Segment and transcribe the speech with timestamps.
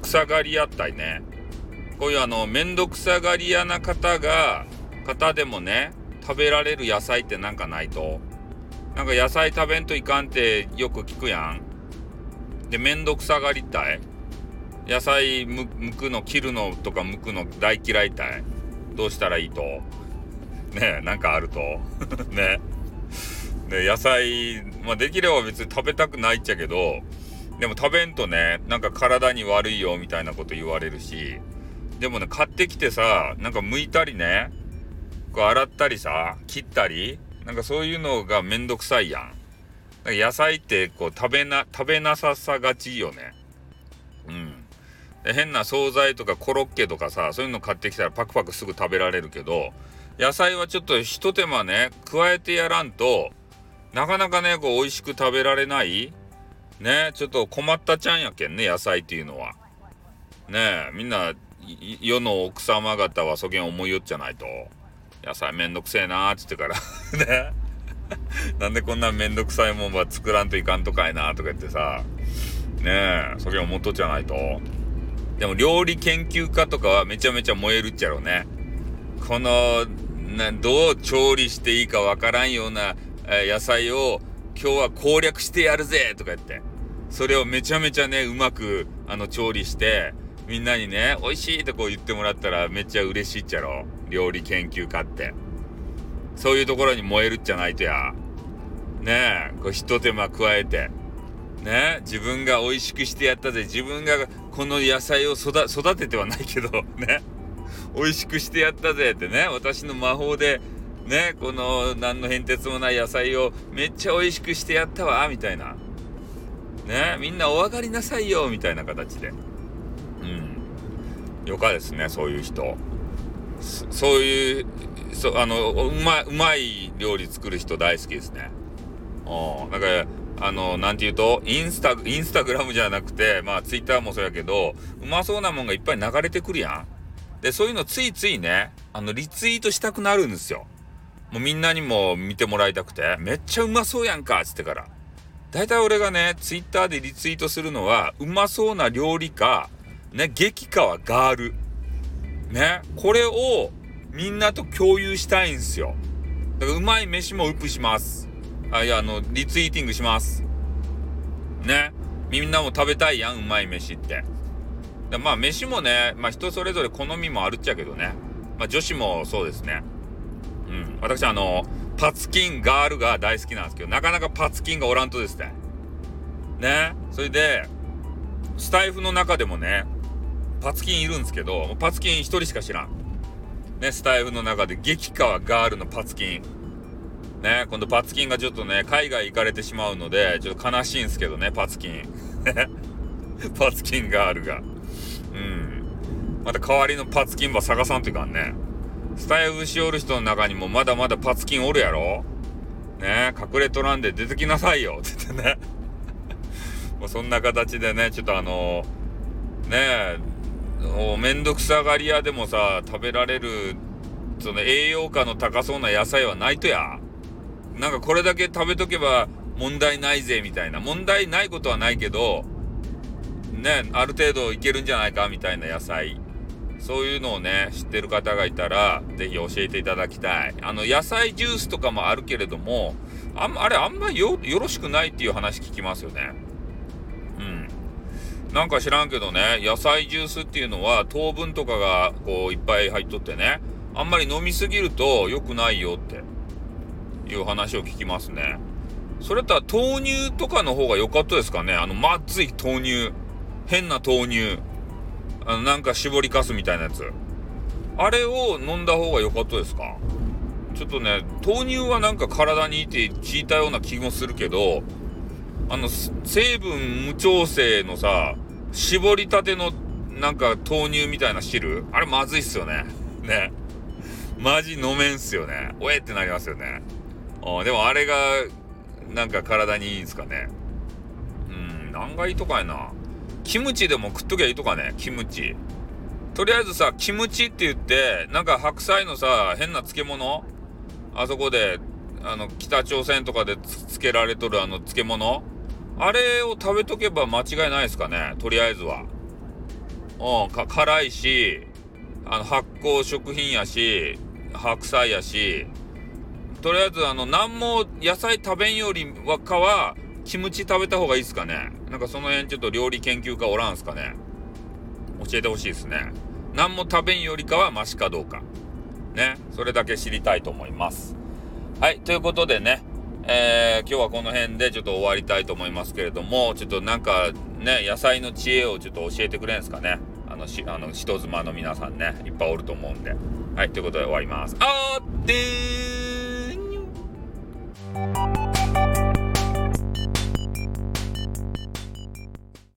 [0.00, 1.22] くさがり屋ったいね。
[1.98, 4.66] こういうあの、めんどくさがり屋な方が、
[5.06, 5.92] 方でもね、
[6.22, 8.20] 食べられる野菜ってなんかないと。
[8.96, 11.60] なんか野菜食べんといかんってよく聞くやん。
[12.70, 14.00] で、めんどくさがりたい。
[14.86, 18.42] 野菜むくの、切るのとか剥くの大嫌いたい。
[18.94, 19.62] どうしたらいいと？
[20.72, 21.60] ねなんかあると？
[22.30, 22.60] ね。
[23.68, 27.00] で、野菜、まあできれば別に食べたくないっちゃけど、
[27.60, 31.38] でも食べんとね、なんか体に悪いよみたいなこと言われるし、
[31.98, 34.50] でもね、買ってきてさ、なんか剥いたりね、
[35.34, 39.22] こう洗ったりさ、切ったり、なんかそういうのがめんどくさいやん。
[40.04, 43.34] なんか野菜ってこう食べな、食べなささがちよね。
[44.26, 44.64] うん。
[45.22, 49.74] で変な惣菜とかコロッケとかさ、そういうの買ってきたらパクパクすぐ食べられるけど、
[50.18, 53.32] 野菜はちょっとひと手間ね、加えてやらんと、
[53.92, 56.14] なかなかね、こう美味しく食べられない
[56.80, 59.54] ね、ちょっと困ったちゃんやけんね、野菜っていうのは。
[60.48, 61.34] ねえ、みんな、
[62.00, 64.46] 世の奥様方はそげん思いよっちゃないと。
[65.22, 66.74] 野菜めんどくせえなーっつってから
[67.26, 67.52] ね。
[68.58, 72.02] なんでこんなめんどくさいもんは作らんといかんとかいなとか言ってさ。
[72.78, 74.34] ねえ、そげん思っとっちゃないと。
[75.38, 78.46] でも料理研究家とかはめちゃめちゃ燃えるっちゃろうね。
[79.28, 79.84] この、
[80.36, 82.96] などう調理していいかわからんような、
[83.26, 84.22] え、野菜を
[84.60, 86.69] 今日は攻略してやるぜとか言って。
[87.10, 90.14] それをめちゃめちゃね、うまく、あの、調理して、
[90.46, 93.84] みんなにね、美味しいとこう言ってもらったらめっちゃ嬉しいっちゃろ。
[94.08, 95.32] 料理研究家って。
[96.34, 98.14] そういうところに燃えるっちゃないとや。
[99.00, 100.90] ねえ、こう一手間加えて。
[101.62, 103.62] ね自分が美味しくしてやったぜ。
[103.62, 107.22] 自分がこの野菜を育ててはないけど、 ね。
[107.94, 109.46] 美味しくしてやったぜってね。
[109.52, 110.60] 私の魔法で、
[111.06, 115.76] ね、この何の変哲もない野菜をめっちゃ美味しくしてやったわ、みたいな。
[116.86, 119.32] ねみんなお分かりなさいよ、みたいな形で
[120.22, 121.46] うん。
[121.46, 122.76] よかですね、そういう人。
[123.60, 124.66] そういう、
[125.12, 128.50] そあの、うまい、うまい料理作る人大好きですね。
[129.26, 129.70] うん。
[129.70, 129.86] か、
[130.40, 136.86] あの、なんて言うと、インスタ、インスタグラムじゃなくて、まあ、ツイッターもそうやけど、うまそうなもんがいっぱい流れてくるやん。
[137.42, 140.66] で、そういうのついついね、あの、リツイートしたくなるんですよ。
[141.30, 144.88] もうみんなにも見てもらいたくて、めっちゃうまそうやんかっつってから。
[145.50, 149.68] 大体俺がね、ツイッターでリツイートするのは、うまそうな料理か、
[150.12, 151.54] ね、激川ガール。
[152.50, 153.70] ね、これを
[154.12, 155.96] みんなと共有したいんですよ。
[156.60, 158.28] だからうまい飯もウップします。
[158.70, 160.44] あ、いや、あの、リツイーティングします。
[161.64, 161.92] ね。
[162.30, 164.24] みんなも食べたいやん、うまい飯って。
[165.10, 168.12] でまあ、飯もね、まあ人それぞれ好みもあるっちゃけどね。
[168.56, 169.82] まあ女子もそうですね。
[170.70, 170.98] うん。
[171.00, 171.64] 私あの、
[171.96, 175.52] パツキンガールが大好きなんですけど、なかなかパツキンがおらんとですね。
[176.58, 176.94] ね。
[177.10, 177.66] それで、
[178.56, 179.84] スタイフの中でもね、
[180.60, 182.88] パツキンいるんですけど、パツキン1人しか知らん。
[183.80, 186.42] ね、スタイフの中で激川ガールのパツキン。
[187.42, 192.02] ね、今度パツキンがちょっとね、海外行かれてしまうので、ちょっと悲しいんですけどね、パツキン。
[193.58, 194.58] パツキンガールが。
[194.58, 196.42] うん。
[196.44, 198.54] また代わりのパツキンば探さんというかんね。
[199.16, 202.24] スタイフしおる人の中にもまだまだパツキンおるやろ？
[203.00, 203.34] ね？
[203.38, 205.58] 隠れとらんで出てきなさいよって言ってね。
[206.98, 210.18] もうそんな形でね、ちょっとあのー、ね？
[210.82, 213.76] え、めんどくさがり屋でもさ、食べられる、
[214.38, 216.98] その栄養価の高そうな野菜はないとや。
[217.78, 220.80] なんかこれだけ食べとけば問題ないぜ、みたいな。
[220.80, 222.44] 問題ないことはないけど、
[223.52, 226.19] ね、ある程度いけるんじゃないか、みたいな野菜。
[226.80, 230.54] そういうのをね、知ってる方がいたら、ぜひ教えていただきたい。
[230.62, 232.94] あの、野菜ジュースとかもあるけれども、
[233.36, 236.32] あんあれ、あんまりよ、よろしくないっていう話聞きますよね。
[237.38, 237.68] うん
[238.52, 243.60] なんか知らんけどね、野菜ジュースっていうのは糖分とかがこういっぱい入っとってね、
[243.94, 248.58] あんまり飲みすぎると良くないよっていう話を聞きますね。
[249.20, 253.12] それとは豆乳とかの方が良かったですかねあの、まずい豆乳。
[253.66, 254.58] 変な豆乳。
[255.46, 257.10] あの、なんか絞りかすみたいなやつ。
[257.98, 259.96] あれを飲んだ方が良かったですか？
[260.74, 264.82] ちょっとね、豆乳はなんか体にいいって聞いたような気もするけど、
[265.68, 268.36] あの、成分無調整のさ、
[268.72, 269.72] 絞りたての
[270.08, 271.84] なんか豆乳みたいな汁？
[271.92, 272.84] あれまずいっすよね。
[273.22, 273.52] ね。
[274.38, 275.74] マジ飲めんっすよね。
[275.80, 276.82] おえってなりますよね。
[277.42, 278.14] あでもあれが、
[279.12, 280.48] なんか体にいいんすかね。
[281.50, 282.92] うん、何がいいとかやな。
[283.50, 285.56] キムチでも食っときゃいいとかね、キムチ。
[286.34, 290.44] とりあえずさ、キムチって言って、なんか白菜のさ、変な漬物？
[291.16, 291.80] あそこで、
[292.22, 295.42] あの、北朝鮮とかで漬けられとるあの漬物？
[295.98, 298.36] あれを食べとけば間違いないですかね。
[298.38, 299.02] とりあえずは。
[300.20, 301.66] うん、か辛いし、
[302.26, 304.16] あの、発酵食品やし、
[304.52, 305.66] 白菜やし、
[306.62, 309.96] とりあえず、あの、何も野菜食べんよりはかは、
[310.30, 311.72] キムチ食べた方がいいですかね？
[311.90, 314.14] なんかその辺ちょっと料理研究家おらんすかね？
[315.28, 316.12] 教えてほしいですね。
[316.54, 318.40] 何も食べんよりかはマシかどうか。
[319.12, 319.38] ね？
[319.50, 321.16] それだけ知りたいと思います。
[321.80, 321.98] はい。
[321.98, 322.84] ということでね、
[323.24, 329.98] えー、今日はこの辺でちょっと終わりたいと思いますけれども、ちょっとなんかね、野菜の知恵をちょっと教えてくれんすかね？
[330.28, 333.16] あの、し、あの、人妻の皆さんね、いっぱいおると思うんで。
[333.56, 333.70] はい。
[333.70, 334.54] ということで終わります。
[334.60, 338.39] あーってー